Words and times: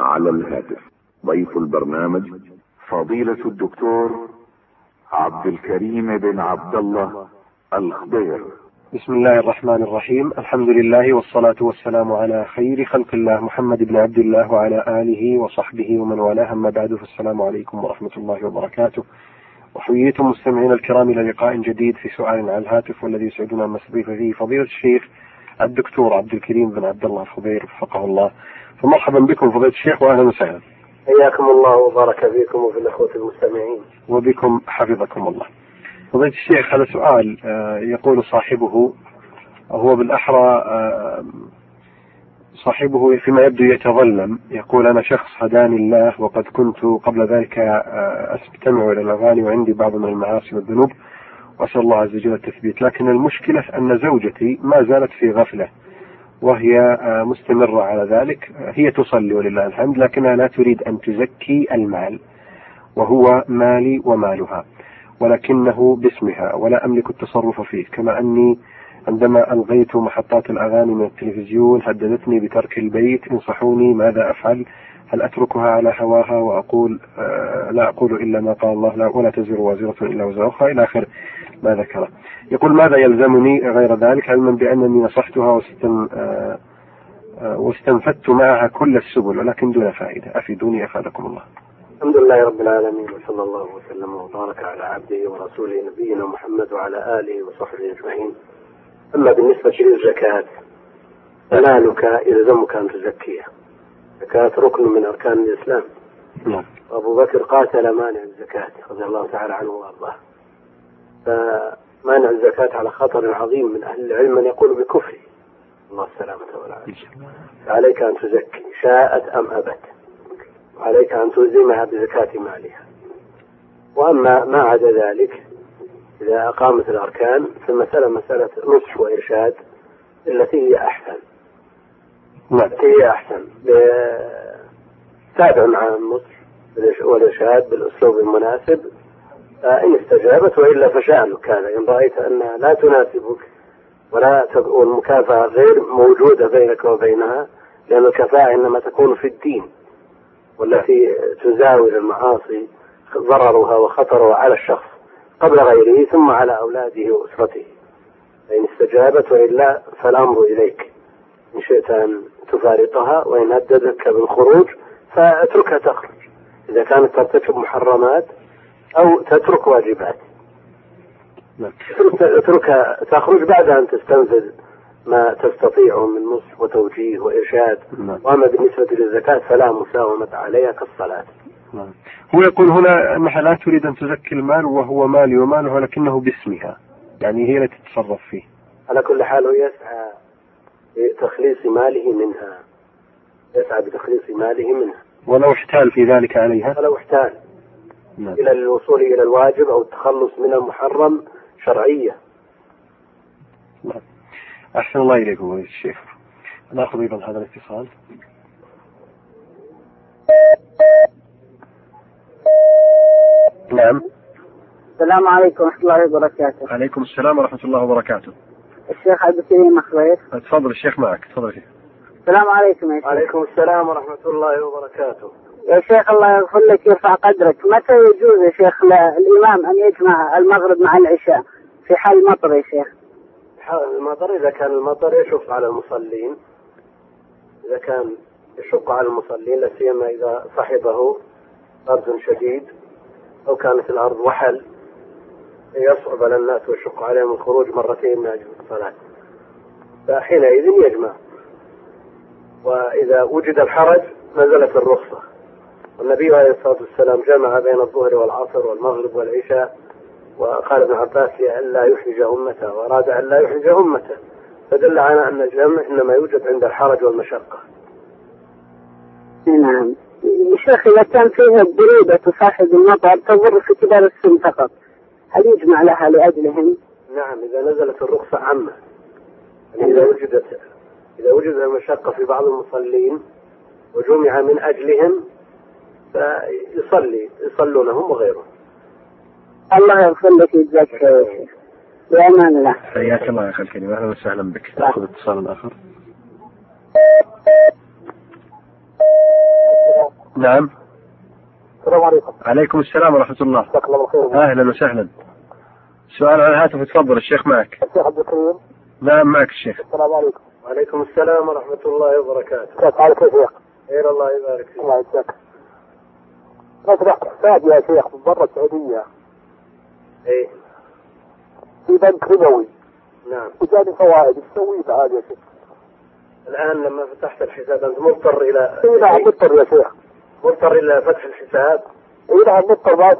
على 0.00 0.30
الهاتف. 0.30 0.78
ضيف 1.26 1.56
البرنامج 1.56 2.22
فضيلة 2.88 3.46
الدكتور 3.46 4.28
عبد 5.12 5.46
الكريم 5.46 6.18
بن 6.18 6.40
عبد 6.40 6.74
الله 6.74 7.26
الخضير. 7.74 8.44
بسم 8.94 9.12
الله 9.12 9.38
الرحمن 9.38 9.82
الرحيم. 9.82 10.30
الحمد 10.38 10.68
لله 10.68 11.12
والصلاة 11.12 11.56
والسلام 11.60 12.12
على 12.12 12.44
خير 12.44 12.84
خلق 12.84 13.14
الله 13.14 13.40
محمد 13.40 13.82
بن 13.82 13.96
عبد 13.96 14.18
الله 14.18 14.52
وعلى 14.52 14.84
آله 14.88 15.38
وصحبه 15.38 15.98
ومن 15.98 16.20
والاه. 16.20 16.52
أما 16.52 16.70
بعد 16.70 16.94
فالسلام 16.94 17.42
عليكم 17.42 17.84
ورحمة 17.84 18.10
الله 18.16 18.46
وبركاته. 18.46 19.04
وحييتم 19.74 20.26
مستمعينا 20.26 20.74
الكرام 20.74 21.10
إلى 21.10 21.22
لقاء 21.30 21.56
جديد 21.56 21.96
في 21.96 22.08
سؤال 22.08 22.50
على 22.50 22.58
الهاتف 22.58 23.04
والذي 23.04 23.26
يسعدنا 23.26 23.64
أن 23.64 23.72
نستضيف 23.72 24.10
فيه 24.10 24.32
فضيلة 24.32 24.62
الشيخ 24.62 25.08
الدكتور 25.60 26.14
عبد 26.14 26.34
الكريم 26.34 26.70
بن 26.70 26.84
عبد 26.84 27.04
الله 27.04 27.22
الخضير 27.22 27.64
وفقه 27.64 28.04
الله. 28.04 28.30
فمرحبا 28.82 29.18
بكم 29.18 29.50
فضيلة 29.50 29.68
الشيخ 29.68 30.02
وأهلا 30.02 30.22
وسهلا. 30.22 30.60
حياكم 31.06 31.44
الله 31.44 31.76
وبارك 31.76 32.20
فيكم 32.20 32.58
وفي 32.58 32.78
الأخوة 32.78 33.10
المستمعين. 33.14 33.80
وبكم 34.08 34.60
حفظكم 34.66 35.28
الله. 35.28 35.46
فضيلة 36.12 36.32
الشيخ 36.32 36.74
هذا 36.74 36.84
سؤال 36.84 37.38
آه، 37.44 37.78
يقول 37.78 38.24
صاحبه 38.24 38.94
هو 39.70 39.96
بالأحرى 39.96 40.62
آه، 40.66 41.24
صاحبه 42.54 43.16
فيما 43.16 43.42
يبدو 43.42 43.64
يتظلم 43.64 44.38
يقول 44.50 44.86
أنا 44.86 45.02
شخص 45.02 45.30
هداني 45.38 45.76
الله 45.76 46.14
وقد 46.18 46.42
كنت 46.42 46.84
قبل 46.84 47.26
ذلك 47.26 47.58
آه، 47.58 48.34
أستمع 48.34 48.92
إلى 48.92 49.00
الأغاني 49.00 49.42
وعندي 49.42 49.72
بعض 49.72 49.94
من 49.94 50.08
المعاصي 50.08 50.54
والذنوب 50.54 50.90
وأسأل 51.60 51.80
الله 51.80 51.96
عز 51.96 52.14
وجل 52.14 52.32
التثبيت. 52.32 52.82
لكن 52.82 53.08
المشكلة 53.08 53.64
أن 53.78 53.98
زوجتي 53.98 54.58
ما 54.62 54.82
زالت 54.82 55.10
في 55.10 55.30
غفلة 55.30 55.68
وهي 56.42 56.98
مستمرة 57.26 57.82
على 57.82 58.02
ذلك. 58.10 58.50
هي 58.74 58.90
تصلي 58.90 59.34
ولله 59.34 59.66
الحمد 59.66 59.98
لكنها 59.98 60.36
لا 60.36 60.46
تريد 60.46 60.82
أن 60.82 61.00
تزكي 61.00 61.66
المال 61.72 62.18
وهو 62.96 63.44
مالي 63.48 64.00
ومالها 64.04 64.64
ولكنه 65.20 65.96
باسمها 65.96 66.54
ولا 66.54 66.84
أملك 66.84 67.10
التصرف 67.10 67.60
فيه. 67.60 67.84
كما 67.92 68.18
أني 68.18 68.58
عندما 69.08 69.52
ألغيت 69.52 69.96
محطات 69.96 70.50
الأغاني 70.50 70.94
من 70.94 71.04
التلفزيون 71.04 71.82
هددتني 71.84 72.40
بترك 72.40 72.78
البيت 72.78 73.28
انصحوني 73.32 73.94
ماذا 73.94 74.30
أفعل؟ 74.30 74.64
هل 75.08 75.22
أتركها 75.22 75.70
على 75.70 75.94
هواها 75.98 76.36
وأقول 76.36 77.00
آه 77.18 77.70
لا 77.70 77.88
أقول 77.88 78.12
إلا 78.22 78.40
ما 78.40 78.52
قال 78.52 78.72
الله 78.72 78.96
لا 78.96 79.06
ولا 79.06 79.30
تزر 79.30 79.60
وازرة 79.60 79.94
إلا 80.02 80.24
وزر 80.24 80.48
أخرى 80.48 80.72
إلى 80.72 80.84
آخر 80.84 81.06
ما 81.62 81.74
ذكره 81.74 82.08
يقول 82.50 82.72
ماذا 82.72 82.96
يلزمني 82.96 83.70
غير 83.70 83.94
ذلك 83.94 84.30
علما 84.30 84.50
بأنني 84.50 85.02
نصحتها 85.02 85.52
واستن 85.52 86.08
آه 86.14 86.58
آه 87.40 87.58
واستنفدت 87.60 88.28
معها 88.28 88.66
كل 88.66 88.96
السبل 88.96 89.38
ولكن 89.38 89.70
دون 89.70 89.90
فائدة. 89.90 90.26
أفيدوني 90.34 90.84
أفادكم 90.84 91.26
الله. 91.26 91.42
الحمد 91.96 92.16
لله 92.16 92.44
رب 92.44 92.60
العالمين 92.60 93.06
وصلى 93.10 93.42
الله 93.42 93.68
وسلم 93.74 94.14
وبارك 94.14 94.64
على 94.64 94.82
عبده 94.84 95.30
ورسوله 95.30 95.82
نبينا 95.92 96.26
محمد 96.26 96.72
وعلى 96.72 97.20
آله 97.20 97.46
وصحبه 97.46 97.92
أجمعين. 97.92 98.34
أما 99.14 99.32
بالنسبة 99.32 99.74
للزكاة 99.80 100.44
فمالك 101.50 102.22
يلزمك 102.26 102.76
أن 102.76 102.88
تزكيها. 102.88 103.46
الزكاة 104.14 104.52
ركن 104.58 104.88
من 104.88 105.04
أركان 105.06 105.32
الإسلام. 105.32 105.82
نعم. 106.46 106.64
أبو 106.90 107.16
بكر 107.16 107.38
قاتل 107.38 107.90
مانع 107.90 108.22
الزكاة 108.22 108.72
رضي 108.90 109.04
الله 109.04 109.26
تعالى 109.26 109.54
عنه 109.54 109.70
وأرضاه. 109.70 110.14
فمانع 111.26 112.30
الزكاة 112.30 112.76
على 112.78 112.90
خطر 112.90 113.34
عظيم 113.34 113.72
من 113.72 113.84
أهل 113.84 114.12
العلم 114.12 114.34
من 114.34 114.44
يقول 114.44 114.74
بكفره. 114.74 115.18
الله 115.90 116.08
السلامة 116.14 116.42
والعافية. 116.62 116.94
فعليك 117.66 118.02
أن 118.02 118.14
تزكي 118.16 118.64
شاءت 118.82 119.28
أم 119.28 119.46
أبت؟ 119.50 119.78
وعليك 120.78 121.12
أن 121.12 121.32
تلزمها 121.32 121.84
بزكاة 121.84 122.38
مالها. 122.38 122.80
وأما 123.96 124.44
ما 124.44 124.62
عدا 124.62 124.90
ذلك 124.90 125.42
إذا 126.20 126.48
أقامت 126.48 126.88
الأركان 126.88 127.46
فالمسألة 127.66 128.08
مسألة 128.08 128.50
نصح 128.64 129.00
وإرشاد 129.00 129.54
التي 130.26 130.56
هي 130.56 130.76
أحسن. 130.76 131.18
نعم. 132.50 132.60
التي 132.60 132.86
هي 132.86 133.10
أحسن. 133.10 133.44
تابع 135.36 135.66
مع 135.66 135.88
النصح 135.88 136.36
والإرشاد 137.04 137.70
بالأسلوب 137.70 138.18
المناسب 138.18 138.84
إن 139.64 139.94
استجابت 139.94 140.58
وإلا 140.58 140.88
فشأنك 140.88 141.50
هذا 141.50 141.76
إن 141.76 141.84
رأيت 141.84 142.18
أنها 142.18 142.56
لا 142.56 142.74
تناسبك 142.74 143.38
ولا 144.12 144.46
والمكافأة 144.56 145.46
غير 145.46 145.82
موجودة 145.82 146.46
بينك 146.46 146.84
وبينها 146.84 147.46
لأن 147.88 148.06
الكفاءة 148.06 148.54
إنما 148.54 148.80
تكون 148.80 149.14
في 149.14 149.26
الدين 149.26 149.70
والتي 150.58 151.14
تزاول 151.44 151.94
المعاصي 151.96 152.68
ضررها 153.16 153.76
وخطرها 153.76 154.34
على 154.34 154.54
الشخص 154.54 154.84
قبل 155.40 155.60
غيره 155.60 156.06
ثم 156.06 156.30
على 156.30 156.58
أولاده 156.58 157.12
وأسرته. 157.12 157.64
فإن 158.48 158.66
استجابت 158.72 159.32
وإلا 159.32 159.82
فالأمر 160.02 160.40
إليك. 160.42 160.92
إن 161.54 161.60
شئت 161.60 161.90
أن 161.90 162.22
تفارقها 162.52 163.26
وإن 163.26 163.52
هددتك 163.52 164.08
بالخروج 164.08 164.68
فاتركها 165.14 165.78
تخرج. 165.78 166.10
إذا 166.68 166.84
كانت 166.84 167.16
ترتكب 167.16 167.56
محرمات 167.56 168.24
أو 168.98 169.22
تترك 169.22 169.66
واجبات. 169.66 170.16
نعم. 171.58 171.72
اتركها 172.20 173.04
تخرج 173.04 173.42
بعد 173.42 173.68
أن 173.68 173.86
تستنفذ 173.86 174.50
ما 175.06 175.34
تستطيعه 175.34 176.06
من 176.06 176.22
نصح 176.22 176.60
وتوجيه 176.60 177.18
وإرشاد. 177.18 177.78
نعم. 177.98 178.18
وأما 178.24 178.46
بالنسبة 178.46 178.86
للزكاة 178.98 179.38
فلا 179.38 179.72
مساومة 179.72 180.28
عليها 180.32 180.72
كالصلاة. 180.72 181.24
نعم. 181.72 181.90
هو 182.34 182.42
يقول 182.42 182.68
هنا 182.70 183.16
أنها 183.16 183.42
لا 183.42 183.58
تريد 183.64 183.86
أن 183.86 183.94
تزكي 183.94 184.34
المال 184.34 184.64
وهو 184.64 185.06
مالي 185.06 185.38
وماله 185.38 185.74
ولكنه 185.74 186.20
باسمها. 186.20 186.78
يعني 187.20 187.48
هي 187.48 187.58
التي 187.58 187.76
تتصرف 187.84 188.20
فيه. 188.30 188.42
على 188.88 189.02
كل 189.02 189.22
حال 189.22 189.46
هو 189.46 189.52
يسعى 189.52 190.06
بتخليص 190.96 191.66
ماله 191.66 192.12
منها. 192.12 192.58
يسعى 193.56 193.82
بتخليص 193.82 194.30
ماله 194.30 194.72
منها. 194.72 195.02
ولو 195.26 195.52
احتال 195.52 195.90
في 195.90 196.04
ذلك 196.04 196.36
عليها. 196.36 196.74
ولو 196.78 196.96
احتاج 196.96 197.32
نعم. 198.18 198.34
إلى 198.34 198.52
الوصول 198.52 199.02
إلى 199.02 199.22
الواجب 199.22 199.68
أو 199.68 199.82
التخلص 199.82 200.38
من 200.38 200.52
المحرم 200.52 201.24
شرعية 201.64 202.16
نعم. 203.84 204.00
أحسن 204.76 204.98
الله 205.00 205.16
إليكم 205.16 205.50
فضيلة 205.50 205.68
الشيخ 205.68 205.98
ناخذ 206.72 207.00
أيضا 207.00 207.16
هذا 207.16 207.38
الاتصال 207.38 207.88
نعم 213.72 214.02
السلام 214.92 215.28
عليكم 215.28 215.64
ورحمة 215.64 215.80
الله 215.82 216.06
وبركاته. 216.06 216.72
عليكم 216.72 217.02
السلام 217.02 217.38
ورحمة 217.38 217.64
الله 217.64 217.82
وبركاته 217.82 218.32
الشيخ 218.90 219.24
عبد 219.24 219.38
الكريم 219.38 219.80
خضير. 219.80 220.18
تفضل 220.40 220.70
الشيخ 220.70 220.98
معك 220.98 221.24
تفضل 221.24 221.52
شيخ. 221.54 221.64
السلام 222.20 222.48
عليكم 222.48 222.92
يا 222.92 223.00
شيخ. 223.00 223.06
وعليكم 223.06 223.42
السلام 223.42 223.88
ورحمة 223.88 224.18
الله 224.26 224.64
وبركاته 224.64 225.32
يا 225.66 225.80
شيخ 225.80 226.10
الله 226.10 226.36
يغفر 226.36 226.58
لك 226.58 226.86
يرفع 226.86 227.14
قدرك، 227.14 227.56
متى 227.66 227.92
يجوز 227.92 228.38
يا 228.44 228.50
شيخ 228.50 228.84
للإمام 228.84 229.66
أن 229.66 229.78
يجمع 229.78 230.38
المغرب 230.38 230.78
مع 230.78 230.96
العشاء؟ 230.96 231.42
في 231.86 231.96
حال 231.96 232.24
مطر 232.24 232.54
يا 232.54 232.62
شيخ؟ 232.62 232.86
حال 233.60 233.96
المطر 233.96 234.36
إذا 234.36 234.50
كان 234.50 234.70
المطر 234.70 235.20
يشق 235.20 235.50
على 235.50 235.66
المصلين. 235.66 236.36
إذا 237.64 237.78
كان 237.78 238.16
يشق 238.58 238.90
على 238.90 239.08
المصلين 239.08 239.60
لا 239.60 239.70
سيما 239.78 240.08
إذا 240.08 240.46
صحبه 240.56 241.16
برد 241.86 242.20
شديد 242.26 242.68
أو 243.48 243.56
كانت 243.56 243.90
الأرض 243.90 244.20
وحل 244.20 244.62
يصعب 245.74 246.22
على 246.22 246.36
الناس 246.36 246.68
ويشق 246.68 247.02
عليهم 247.02 247.32
الخروج 247.32 247.70
مرتين 247.70 248.18
من 248.18 248.26
أجل 248.26 248.46
الصلاة. 248.60 248.92
فحينئذ 250.08 250.64
يجمع. 250.86 251.12
وإذا 252.64 253.22
وجد 253.22 253.58
الحرج 253.58 254.02
نزلت 254.36 254.76
الرخصة. 254.76 255.35
والنبي 255.98 256.36
عليه 256.36 256.50
الصلاة 256.50 256.76
والسلام 256.80 257.22
جمع 257.22 257.58
بين 257.58 257.80
الظهر 257.80 258.14
والعصر 258.14 258.66
والمغرب 258.66 259.16
والعشاء 259.16 259.76
وقال 260.38 260.82
ابن 260.82 260.94
عباس 260.94 261.30
لئلا 261.40 261.84
يحرج 261.84 262.20
أمته 262.20 262.74
وأراد 262.74 263.08
أن 263.08 263.28
لا 263.28 263.40
يحرج 263.40 263.66
أمته 263.66 264.16
فدل 264.70 264.98
على 264.98 265.28
أن 265.28 265.42
الجمع 265.42 265.82
إنما 265.90 266.14
يوجد 266.14 266.46
عند 266.46 266.64
الحرج 266.64 267.04
والمشقة 267.04 267.58
نعم. 269.46 269.94
يا 270.24 270.56
شيخ 270.56 270.86
إذا 270.86 271.02
كان 271.02 271.28
فيها 271.28 271.64
برودة 271.64 272.16
تصاحب 272.16 272.74
المطر 272.74 273.16
تضر 273.16 273.60
في 273.60 273.74
كبار 273.74 274.04
السن 274.04 274.38
فقط، 274.38 274.70
هل 275.28 275.46
يجمع 275.46 275.82
لها 275.82 276.10
لأجلهم؟ 276.10 276.76
نعم 277.16 277.38
إذا 277.38 277.62
نزلت 277.62 278.02
الرخصة 278.02 278.38
عامة 278.38 278.72
يعني 279.76 279.92
إذا 279.92 280.06
وجدت 280.06 280.44
إذا 281.18 281.32
وجد 281.32 281.54
المشقة 281.54 282.10
في 282.10 282.24
بعض 282.24 282.44
المصلين 282.44 283.20
وجمع 283.94 284.40
من 284.40 284.58
أجلهم 284.58 285.24
فيصلي 286.12 287.30
يصلون 287.46 287.88
هم 287.88 288.10
وغيرهم. 288.10 288.44
الله 289.72 290.00
يغفر 290.00 290.28
لك 290.28 290.54
ويجزاك 290.54 290.88
خير. 290.88 291.02
يا 291.02 291.24
شيخ. 291.24 291.50
بأمان 292.10 292.56
الله. 292.56 292.72
حياك 292.72 293.28
الله 293.28 293.44
يا 293.44 293.50
أخي 293.50 293.62
الكريم. 293.62 293.92
أهلا 293.92 294.06
وسهلا 294.06 294.52
بك. 294.52 294.72
ناخذ 294.78 295.02
اتصال 295.02 295.48
آخر. 295.48 295.72
نعم. 300.36 300.70
السلام 301.80 302.04
عليكم. 302.04 302.32
عليكم 302.42 302.80
السلام 302.80 303.14
ورحمة 303.14 303.36
الله. 303.40 303.62
جزاك 303.62 303.84
الله 303.84 303.98
بالخير 303.98 304.42
أهلا 304.42 304.70
وسهلا. 304.70 305.08
سؤال 306.18 306.40
على 306.40 306.48
الهاتف 306.48 306.92
تفضل 306.92 307.16
الشيخ 307.16 307.46
معك. 307.46 307.78
الشيخ 307.82 308.06
عبد 308.06 308.18
الكريم. 308.18 308.54
نعم 309.00 309.26
معك 309.26 309.48
الشيخ. 309.48 309.80
السلام 309.80 310.12
عليكم. 310.12 310.40
وعليكم 310.64 311.02
السلام 311.02 311.48
ورحمة 311.48 311.78
الله 311.86 312.20
وبركاته. 312.20 312.80
كيف 312.80 312.94
حالك 312.98 313.22
يا 313.22 313.30
شيخ؟ 313.30 313.52
خير 313.88 314.10
الله 314.10 314.28
يبارك 314.38 314.66
فيك. 314.66 314.82
الله 314.82 314.98
يجزاك. 314.98 315.34
فتحت 316.86 317.24
حساب 317.28 317.68
يا 317.68 317.80
شيخ 317.86 318.14
من 318.14 318.20
برا 318.26 318.44
السعودية 318.44 319.04
إيه. 320.26 320.48
في 321.86 321.92
بنك 321.98 322.30
ربوي 322.30 322.66
نعم. 323.30 323.50
وجاني 323.60 323.92
فوائد. 323.96 324.36
إيش 324.36 324.44
أسوي 324.52 324.82
بعد 324.88 325.12
يا 325.12 325.22
شيخ؟ 325.28 325.38
الآن 326.48 326.82
لما 326.82 327.06
فتحت 327.06 327.42
الحساب 327.42 327.84
أنت 327.84 327.98
مضطر 328.00 328.42
إلى 328.42 328.80
اي 328.84 329.00
نعم 329.00 329.20
مضطر 329.22 329.54
يا 329.58 329.64
شيخ. 329.64 329.94
مضطر 330.44 330.72
إلى 330.72 331.02
فتح 331.02 331.24
الحساب؟ 331.24 331.82
اي 332.30 332.36
نعم 332.46 332.62
مضطر 332.64 332.96
ما 332.96 333.14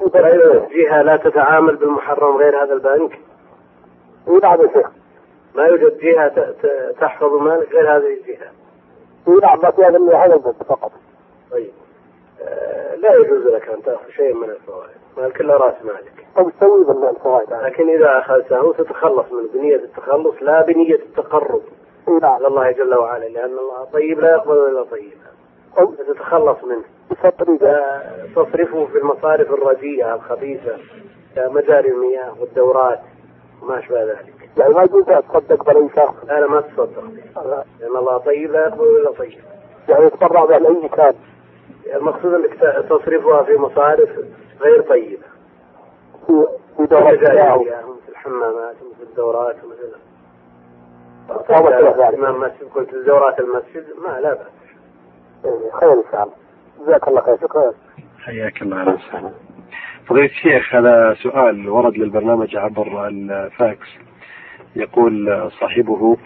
في 0.68 0.82
جهة 0.82 1.02
لا 1.02 1.16
تتعامل 1.16 1.76
بالمحرم 1.76 2.36
غير 2.36 2.62
هذا 2.64 2.72
البنك؟ 2.72 3.18
اي 4.28 4.38
نعم 4.42 4.60
يا 4.60 4.68
شيخ. 4.72 4.90
ما 5.54 5.64
يوجد 5.64 5.98
ت- 6.62 6.94
تحفظ 7.00 7.32
مالك 7.32 7.72
غير 7.72 7.96
هذه 7.96 8.14
الجهة. 8.20 8.50
اي 9.28 9.34
نعم 9.42 9.58
ما 9.62 9.70
في 9.70 9.82
هذا 9.84 10.16
هذا 10.24 10.34
البنك 10.34 10.62
فقط. 10.68 10.92
طيب. 11.50 11.70
آه، 12.42 12.75
لا 12.96 13.14
يجوز 13.14 13.46
لك 13.46 13.68
أن 13.68 13.82
تأخذ 13.82 14.08
شيء 14.10 14.34
من 14.34 14.50
الفوائد. 14.50 14.90
مالك 15.16 15.40
إلا 15.40 15.56
رأس 15.56 15.74
مالك. 15.84 16.26
طيب 16.36 16.52
تسوي 16.60 16.84
بالفوائد؟ 16.84 17.52
لكن 17.52 17.88
إذا 17.88 18.18
أخذته 18.18 18.72
تتخلص 18.72 19.32
منه 19.32 19.48
بنية 19.54 19.76
التخلص 19.76 20.34
لا 20.40 20.62
بنية 20.62 20.94
التقرب. 20.94 21.62
نعم 22.22 22.46
الله 22.46 22.70
جل 22.70 22.94
وعلا 22.94 23.24
لأن 23.24 23.58
الله 23.58 23.84
طيب 23.92 24.20
لا 24.20 24.30
يقبل 24.30 24.56
إلا 24.56 24.82
طيبا 24.84 25.26
طيب 25.76 25.88
تتخلص 26.08 26.64
منه. 26.64 26.84
تصرفه 28.34 28.86
في 28.86 28.98
المصارف 28.98 29.50
الرديئة 29.50 30.14
الخبيثة 30.14 30.76
كمجاري 31.36 31.88
المياه 31.88 32.40
والدورات 32.40 33.00
وما 33.62 33.78
أشبه 33.78 34.04
ذلك. 34.04 34.34
يعني 34.58 34.74
ما 34.74 34.82
يجوز 34.82 35.08
اتصدق 35.08 35.64
بأي 35.64 35.88
شخص 35.96 36.14
لا 36.26 36.46
ما 36.46 36.60
تصدق 36.60 37.04
لأن 37.80 37.96
الله 37.96 38.18
طيب 38.18 38.52
لا 38.52 38.60
يقبل 38.66 38.84
إلا 38.84 39.10
طيب. 39.10 39.38
يعني 39.88 40.04
يتبرع 40.06 40.44
بها 40.44 40.58
لأي 40.58 40.88
كان. 40.88 41.14
المقصود 41.94 42.34
أنك 42.34 42.54
ت- 42.54 42.86
تصرفها 42.88 43.42
في 43.42 43.52
مصارف 43.56 44.08
غير 44.60 44.80
طيبة. 44.82 45.22
في 46.26 46.46
في 46.76 46.86
المياه 47.56 47.82
مثل 47.82 48.08
الحمامات 48.08 48.76
ومثل 48.82 49.02
الدورات 49.10 49.56
ومثل 49.64 49.92
مسجد 52.38 52.68
قلت 52.74 52.94
دورات 53.06 53.40
المسجد 53.40 53.84
ما 54.06 54.20
لا 54.20 54.34
بأس. 54.34 54.46
إيه، 55.44 55.70
خير 55.80 55.92
إن 55.92 56.04
شاء 56.12 56.22
الله. 56.22 56.34
جزاك 56.86 57.08
الله 57.08 57.20
خير 57.20 57.36
شكرا. 57.36 57.72
حياك 58.24 58.62
الله 58.62 58.80
أهلا 58.80 58.94
وسهلا 58.94 59.30
فضيلة 60.06 60.26
الشيخ 60.26 60.74
هذا 60.74 61.14
سؤال 61.22 61.68
ورد 61.68 61.96
للبرنامج 61.98 62.56
عبر 62.56 63.08
الفاكس. 63.08 63.88
يقول 64.76 65.48
صاحبه 65.60 66.16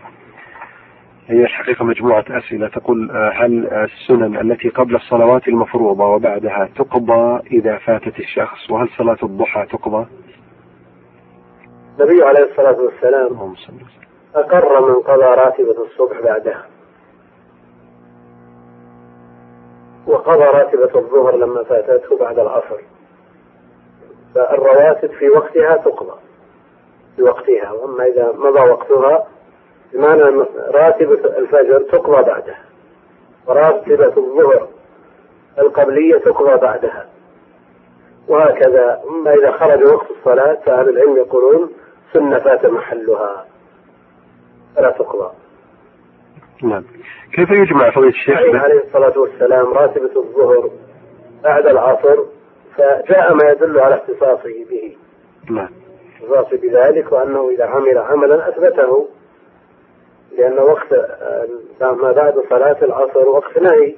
هي 1.30 1.42
الحقيقة 1.42 1.84
مجموعة 1.84 2.24
أسئلة 2.30 2.68
تقول 2.68 3.10
آه، 3.10 3.30
هل 3.34 3.66
السنن 3.66 4.36
التي 4.52 4.68
قبل 4.68 4.96
الصلوات 4.96 5.48
المفروضة 5.48 6.04
وبعدها 6.04 6.68
تقضى 6.76 7.40
إذا 7.52 7.76
فاتت 7.76 8.18
الشخص 8.18 8.70
وهل 8.70 8.88
صلاة 8.98 9.18
الضحى 9.22 9.66
تقضى؟ 9.66 10.06
النبي 12.00 12.22
عليه 12.22 12.50
الصلاة 12.50 12.80
والسلام 12.80 13.26
اللهم 13.26 13.54
صل 13.54 13.72
وسلم. 13.74 14.00
أقر 14.34 14.88
من 14.88 14.94
قضى 14.94 15.24
راتبة 15.24 15.84
الصبح 15.84 16.20
بعدها 16.24 16.66
وقضى 20.06 20.44
راتبة 20.44 21.00
الظهر 21.00 21.36
لما 21.36 21.64
فاتته 21.64 22.18
بعد 22.18 22.38
العصر 22.38 22.80
فالرواتب 24.34 25.10
في 25.10 25.28
وقتها 25.28 25.76
تقضى 25.76 26.18
في 27.16 27.22
وقتها 27.22 27.72
وأما 27.72 28.04
إذا 28.04 28.32
مضى 28.32 28.70
وقتها 28.70 29.19
بمعنى 29.92 30.22
راتبة 30.74 31.38
الفجر 31.38 31.78
تقضى 31.78 32.22
بعدها 32.22 32.64
وراتبة 33.46 34.12
الظهر 34.16 34.68
القبلية 35.58 36.18
تقضى 36.18 36.56
بعدها 36.56 37.08
وهكذا. 38.28 39.00
أما 39.08 39.34
إذا 39.34 39.50
خرج 39.52 39.82
وقت 39.84 40.06
الصلاة 40.10 40.58
فأهل 40.66 40.88
العلم 40.88 41.16
يقولون 41.16 41.70
سنة 42.12 42.38
فات 42.38 42.66
محلها 42.66 43.46
فلا 44.76 44.90
تقضى. 44.90 45.30
نعم. 46.62 46.84
كيف 47.32 47.50
يجمع 47.50 47.90
فضيلة 47.90 48.08
الشيخ؟ 48.08 48.38
عليه 48.38 48.82
الصلاة 48.86 49.18
والسلام 49.18 49.74
راتبة 49.74 50.10
الظهر 50.16 50.70
بعد 51.44 51.66
العصر 51.66 52.16
فجاء 52.76 53.34
ما 53.34 53.50
يدل 53.50 53.80
على 53.80 53.94
اختصاصه 53.94 54.64
به. 54.70 54.96
نعم. 55.50 55.68
اختصاصه 56.14 56.56
بذلك 56.56 57.12
وأنه 57.12 57.50
إذا 57.50 57.64
عمل 57.64 57.98
عملا 57.98 58.48
أثبته. 58.48 59.08
لأن 60.38 60.58
وقت 60.58 60.92
آه، 60.92 61.46
ما 61.80 62.12
بعد 62.12 62.34
صلاة 62.50 62.76
العصر 62.84 63.28
وقت 63.28 63.58
نهي 63.58 63.96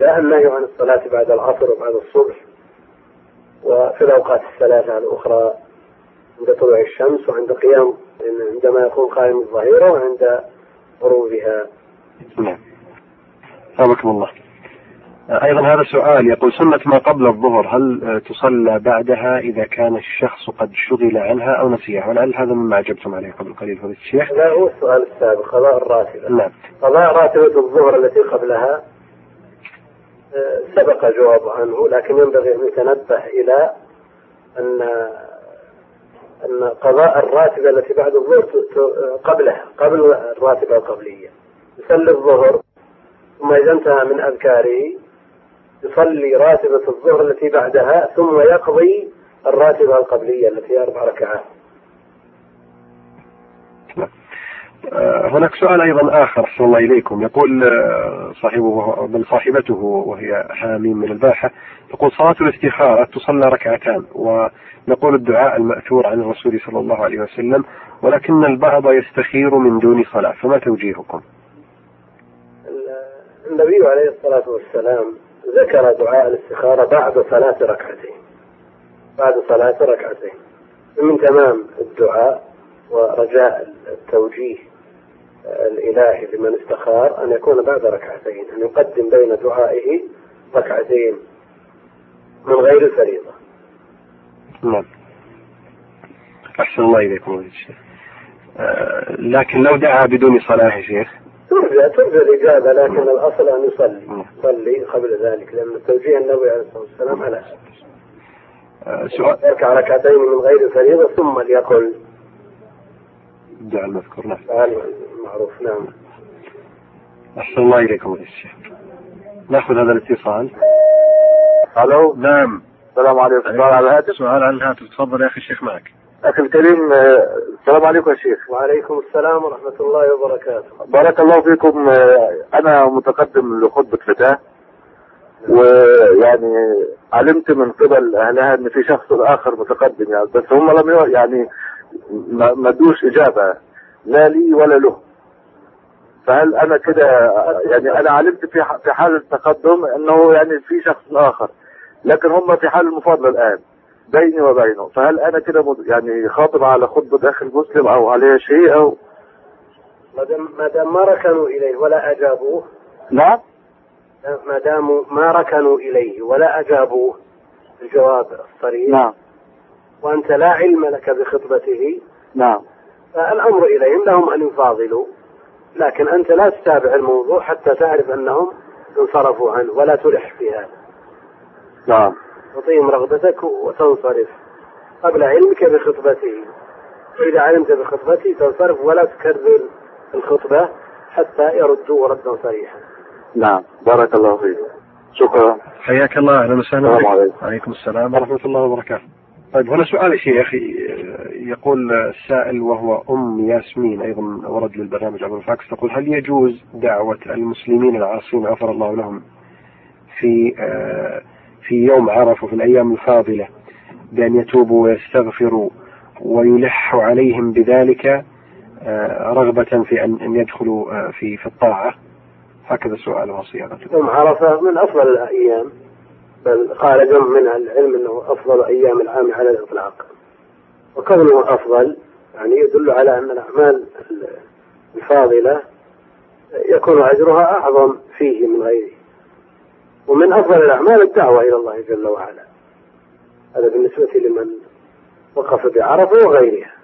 جاء 0.00 0.18
النهي 0.18 0.46
عن 0.46 0.64
الصلاة 0.64 1.08
بعد 1.08 1.30
العصر 1.30 1.70
وبعد 1.70 1.94
الصبح. 1.94 2.36
وفي 3.64 4.04
الأوقات 4.04 4.40
الثلاثة 4.54 4.98
الأخرى 4.98 5.54
عند 6.40 6.56
طلوع 6.60 6.80
الشمس 6.80 7.28
وعند 7.28 7.52
قيام 7.52 7.94
عندما 8.52 8.86
يكون 8.86 9.08
قائم 9.10 9.40
الظهيرة 9.40 9.92
وعند 9.92 10.40
غروبها. 11.02 11.66
نعم. 12.38 12.58
ثابكم 13.76 14.08
الله. 14.08 14.30
أيضا 15.30 15.60
هذا 15.60 15.82
سؤال 15.82 16.26
يقول 16.26 16.52
سنة 16.52 16.80
ما 16.86 16.98
قبل 16.98 17.26
الظهر 17.26 17.76
هل 17.76 18.00
آه، 18.04 18.18
تصلى 18.18 18.78
بعدها 18.78 19.38
إذا 19.38 19.64
كان 19.64 19.96
الشخص 19.96 20.50
قد 20.50 20.70
شغل 20.88 21.16
عنها 21.16 21.52
أو 21.52 21.68
نسيها؟ 21.68 22.08
ولعل 22.08 22.34
هذا 22.34 22.52
مما 22.52 22.78
أجبتم 22.78 23.14
عليه 23.14 23.32
قبل 23.32 23.54
قليل 23.54 23.76
فضيلة 23.76 23.98
الشيخ؟ 23.98 24.32
لا 24.32 24.48
هو 24.48 24.68
السؤال 24.68 25.06
السابق 25.12 25.48
قضاء 25.48 25.76
الراتبة 25.76 26.28
نعم. 26.28 26.50
قضاء 26.82 27.16
راتبة 27.16 27.60
الظهر 27.60 28.04
التي 28.04 28.20
قبلها 28.20 28.82
آه، 30.34 30.60
سبق 30.76 31.16
جواب 31.18 31.48
عنه 31.48 31.88
لكن 31.88 32.18
ينبغي 32.18 32.54
أن 32.54 32.66
يتنبه 32.66 33.24
إلى 33.24 33.70
أن 34.58 34.82
أن 36.44 36.68
قضاء 36.68 37.18
الراتبة 37.18 37.70
التي 37.70 37.94
بعد 37.94 38.12
الظهر 38.14 38.46
قبلها 39.24 39.64
قبل 39.78 40.14
الراتبة 40.38 40.76
القبلية. 40.76 41.28
يصلي 41.78 42.10
الظهر 42.10 42.60
ثم 43.38 43.52
إذا 43.52 43.72
انتهى 43.72 44.04
من 44.04 44.20
أذكاره 44.20 45.03
يصلي 45.84 46.36
راتبة 46.36 46.80
الظهر 46.88 47.20
التي 47.20 47.48
بعدها 47.48 48.08
ثم 48.16 48.40
يقضي 48.40 49.08
الراتبة 49.46 49.98
القبلية 49.98 50.48
التي 50.48 50.72
هي 50.72 50.82
أربع 50.82 51.04
ركعات 51.04 51.40
آه، 54.92 55.28
هناك 55.28 55.54
سؤال 55.54 55.80
أيضا 55.80 56.22
آخر 56.22 56.44
أحسن 56.44 56.64
الله 56.64 56.78
إليكم 56.78 57.22
يقول 57.22 57.64
آه، 57.64 58.32
صاحبه 58.42 59.06
بل 59.06 59.24
صاحبته 59.24 59.74
وهي 59.84 60.46
حاميم 60.50 60.96
من 60.96 61.12
الباحة 61.12 61.50
تقول 61.90 62.12
صلاة 62.12 62.36
الاستخارة 62.40 63.04
تصلى 63.04 63.46
ركعتان 63.46 64.04
ونقول 64.14 65.14
الدعاء 65.14 65.56
المأثور 65.56 66.06
عن 66.06 66.20
الرسول 66.20 66.60
صلى 66.60 66.78
الله 66.78 67.04
عليه 67.04 67.20
وسلم 67.20 67.64
ولكن 68.02 68.44
البعض 68.44 68.90
يستخير 68.90 69.54
من 69.54 69.78
دون 69.78 70.04
صلاة 70.12 70.32
فما 70.32 70.58
توجيهكم؟ 70.58 71.20
النبي 73.50 73.86
عليه 73.86 74.08
الصلاة 74.08 74.48
والسلام 74.48 75.04
ذكر 75.56 75.92
دعاء 75.92 76.28
الاستخارة 76.28 76.84
بعد 76.84 77.12
صلاة 77.30 77.56
ركعتين. 77.60 78.16
بعد 79.18 79.34
صلاة 79.48 79.76
ركعتين. 79.80 80.38
من 81.02 81.18
تمام 81.18 81.64
الدعاء 81.80 82.54
ورجاء 82.90 83.68
التوجيه 83.88 84.56
الإلهي 85.44 86.26
لمن 86.32 86.54
استخار 86.54 87.24
أن 87.24 87.32
يكون 87.32 87.64
بعد 87.64 87.86
ركعتين 87.86 88.44
أن 88.56 88.60
يقدم 88.60 89.10
بين 89.10 89.36
دعائه 89.42 90.00
ركعتين 90.54 91.14
من 92.46 92.54
غير 92.54 92.86
الفريضة. 92.86 93.34
نعم. 94.62 94.84
أحسن 96.60 96.82
الله 96.82 96.98
إليكم 96.98 97.36
فضيلة 97.36 97.48
الشيخ 97.48 97.76
آه، 98.58 99.16
لكن 99.18 99.62
لو 99.62 99.76
دعا 99.76 100.06
بدون 100.06 100.40
صلاة 100.40 100.76
يا 100.76 100.82
شيخ 100.82 101.08
ترجى 101.60 101.88
ترجى 101.96 102.18
الإجابة 102.18 102.72
لكن 102.72 103.02
الأصل 103.02 103.48
أن 103.48 103.64
يصلي. 103.64 104.24
يصلي 104.38 104.84
قبل 104.84 105.18
ذلك 105.22 105.54
لأن 105.54 105.84
توجيه 105.86 106.18
النبي 106.18 106.50
عليه 106.50 106.60
الصلاة 106.60 106.80
والسلام 106.80 107.22
على 107.22 107.36
هذا 107.36 107.58
آه، 108.86 109.06
سؤال 109.06 109.38
يركع 109.44 109.72
ركعتين 109.72 110.12
من 110.12 110.38
غير 110.40 110.66
الفريضة 110.66 111.08
ثم 111.16 111.40
ليقل. 111.40 111.94
الدعاء 113.60 113.84
المذكور 113.84 114.26
نعم 114.26 114.38
معروف 115.24 115.62
نعم. 115.62 115.86
أحسن 117.38 117.60
الله 117.60 117.78
إليكم 117.78 118.14
فضيلة 118.14 118.28
الشيخ 118.28 118.52
نأخذ 119.50 119.74
هذا 119.74 119.92
الاتصال. 119.92 120.50
ألو 121.78 122.14
نعم. 122.14 122.62
السلام 122.90 123.18
عليكم. 123.18 123.42
سؤال 123.42 123.62
على 123.62 123.86
الهاتف 123.86 124.16
سؤال 124.16 124.42
عن 124.42 124.54
الهاتف 124.54 124.88
تفضل 124.88 125.22
يا 125.22 125.26
أخي 125.26 125.36
الشيخ 125.36 125.62
معك. 125.62 125.92
أخي 126.24 126.42
الكريم 126.42 126.92
آه، 126.92 127.28
السلام 127.60 127.84
عليكم 127.84 128.10
يا 128.10 128.16
شيخ. 128.16 128.50
وعليكم 128.50 129.00
السلام 129.08 129.44
ورحمة 129.44 129.72
الله 129.80 130.14
وبركاته. 130.14 130.84
بارك 130.86 131.20
الله 131.20 131.40
فيكم. 131.40 131.88
آه، 131.88 132.34
أنا 132.54 132.84
متقدم 132.86 133.60
لخطبة 133.60 133.98
فتاة 134.06 134.38
ويعني 135.48 136.54
علمت 137.12 137.50
من 137.50 137.70
قبل 137.72 138.16
أهلها 138.16 138.54
إن 138.54 138.68
في 138.68 138.82
شخص 138.82 139.12
آخر 139.12 139.56
متقدم 139.56 140.12
يعني 140.12 140.26
بس 140.34 140.52
هم 140.52 140.70
لم 140.70 141.12
يعني 141.12 141.48
ما 142.30 142.68
ادوش 142.68 143.04
إجابة 143.04 143.54
لا 144.06 144.28
لي 144.28 144.54
ولا 144.54 144.74
له. 144.74 144.98
فهل 146.26 146.54
أنا 146.54 146.76
كده 146.76 147.32
يعني 147.70 148.00
أنا 148.00 148.10
علمت 148.10 148.46
في 148.46 148.64
في 148.84 148.92
حال 148.92 149.16
التقدم 149.16 149.84
إنه 149.84 150.32
يعني 150.32 150.60
في 150.60 150.80
شخص 150.84 151.02
آخر 151.12 151.48
لكن 152.04 152.30
هم 152.30 152.56
في 152.56 152.68
حال 152.68 152.86
المفاضلة 152.86 153.28
الآن. 153.28 153.58
بيني 154.08 154.40
وبينه. 154.40 154.88
فهل 154.88 155.20
أنا 155.20 155.38
كده 155.38 155.76
يعني 155.86 156.28
خاطب 156.28 156.64
على 156.64 156.86
خطبة 156.86 157.30
أخي 157.30 157.46
المسلم 157.46 157.86
أو 157.88 158.08
عليه 158.08 158.38
شيء 158.38 158.74
أو؟ 158.74 158.96
ما 160.16 160.24
دام 160.24 160.48
ما 160.58 160.68
دام 160.68 160.94
ما 160.94 161.00
ركنوا 161.00 161.48
إليه 161.48 161.76
ولا 161.76 162.10
أجابوه. 162.12 162.64
نعم 163.10 163.38
ما 164.46 164.58
داموا 164.58 165.02
ما 165.10 165.32
ركنوا 165.32 165.78
إليه 165.78 166.22
ولا 166.22 166.60
أجابوه. 166.60 167.18
الجواب 167.82 168.26
الصريح. 168.56 168.88
نعم. 168.88 169.12
وأنت 170.02 170.32
لا 170.32 170.48
علم 170.48 170.84
لك 170.84 171.10
بخطبته. 171.10 172.00
نعم. 172.34 172.60
فالأمر 173.14 173.64
إليهم 173.64 174.04
لهم 174.06 174.32
أن 174.32 174.46
يفاضلوا. 174.46 175.06
لكن 175.76 176.08
أنت 176.08 176.30
لا 176.30 176.48
تتابع 176.48 176.94
الموضوع 176.94 177.40
حتى 177.40 177.74
تعرف 177.74 178.10
أنهم 178.10 178.52
انصرفوا 178.98 179.52
عنه 179.52 179.72
ولا 179.72 179.96
تلح 179.96 180.34
في 180.38 180.50
هذا. 180.50 180.68
نعم. 181.86 182.14
تعطيهم 182.54 182.90
رغبتك 182.90 183.44
وتنصرف. 183.44 184.28
قبل 185.02 185.22
علمك 185.22 185.64
بخطبته 185.64 186.34
فإذا 187.18 187.40
علمت 187.40 187.72
بخطبته 187.72 188.34
تنصرف 188.38 188.84
ولا 188.84 189.04
تكرر 189.04 189.60
الخطبة 190.14 190.68
حتى 191.10 191.56
يردوا 191.56 192.08
ردا 192.08 192.36
صريحا. 192.42 192.78
نعم. 193.36 193.62
بارك 193.86 194.14
الله 194.14 194.36
فيك. 194.36 194.58
شكرا. 195.12 195.58
حياك 195.80 196.18
الله. 196.18 196.42
أهلا 196.42 196.54
وسهلا 196.54 196.96
السلام. 196.96 197.06
عليكم. 197.06 197.36
وعليكم 197.42 197.70
السلام. 197.70 198.14
ورحمة 198.14 198.40
الله 198.44 198.60
وبركاته. 198.60 199.04
طيب 199.52 199.70
هنا 199.70 199.84
سؤال 199.84 200.12
يا 200.12 200.16
شيخ. 200.16 200.54
يقول 201.34 201.92
السائل 201.92 202.60
وهو 202.60 203.02
أم 203.10 203.40
ياسمين 203.50 204.02
أيضا 204.02 204.22
ورد 204.48 204.76
للبرنامج 204.76 205.24
عبر 205.24 205.36
الفاكس 205.36 205.68
تقول 205.68 205.90
هل 205.90 206.08
يجوز 206.08 206.64
دعوة 206.74 207.18
المسلمين 207.26 207.96
العاصين 207.96 208.46
غفر 208.46 208.70
الله 208.70 208.96
لهم 208.96 209.22
في 210.20 210.54
آه، 210.58 211.22
في 211.66 211.74
يوم 211.74 212.10
عرفة 212.10 212.46
في 212.46 212.52
الأيام 212.52 212.92
الفاضلة 212.92 213.48
بأن 214.12 214.36
يتوبوا 214.36 214.84
ويستغفروا 214.84 215.70
ويلح 216.20 216.94
عليهم 216.94 217.52
بذلك 217.52 218.24
آه، 218.82 219.32
رغبة 219.32 219.82
في 219.82 220.04
أن 220.04 220.36
يدخلوا 220.36 220.92
آه، 220.92 221.10
في 221.10 221.36
في 221.36 221.46
الطاعة. 221.46 221.94
هكذا 222.66 222.96
سؤال 222.96 223.44
صياغته. 223.52 223.92
يوم 223.92 224.10
عرفة 224.10 224.60
من 224.60 224.78
أفضل 224.78 225.08
الأيام 225.08 225.72
بل 226.44 226.74
قال 226.78 227.08
جمع 227.08 227.26
من 227.26 227.46
العلم 227.46 227.94
أنه 227.94 228.22
أفضل 228.26 228.64
أيام 228.64 229.00
العام 229.00 229.32
على 229.32 229.50
الإطلاق 229.50 230.06
وكونه 230.96 231.40
أفضل 231.54 231.96
يعني 232.34 232.54
يدل 232.60 232.90
على 232.90 233.18
أن 233.18 233.30
الأعمال 233.30 233.84
الفاضلة 234.96 235.60
يكون 236.68 237.02
أجرها 237.02 237.44
أعظم 237.44 237.96
فيه 238.18 238.46
من 238.46 238.62
غيره. 238.62 238.90
ومن 240.08 240.32
أفضل 240.32 240.62
الأعمال 240.62 241.02
الدعوة 241.02 241.40
إلى 241.40 241.56
الله 241.56 241.80
جل 241.80 242.08
وعلا. 242.08 242.44
هذا 243.56 243.68
بالنسبة 243.68 244.08
لمن 244.14 244.50
وقف 245.36 245.66
بعرفة 245.66 246.26
وغيرها. 246.26 246.74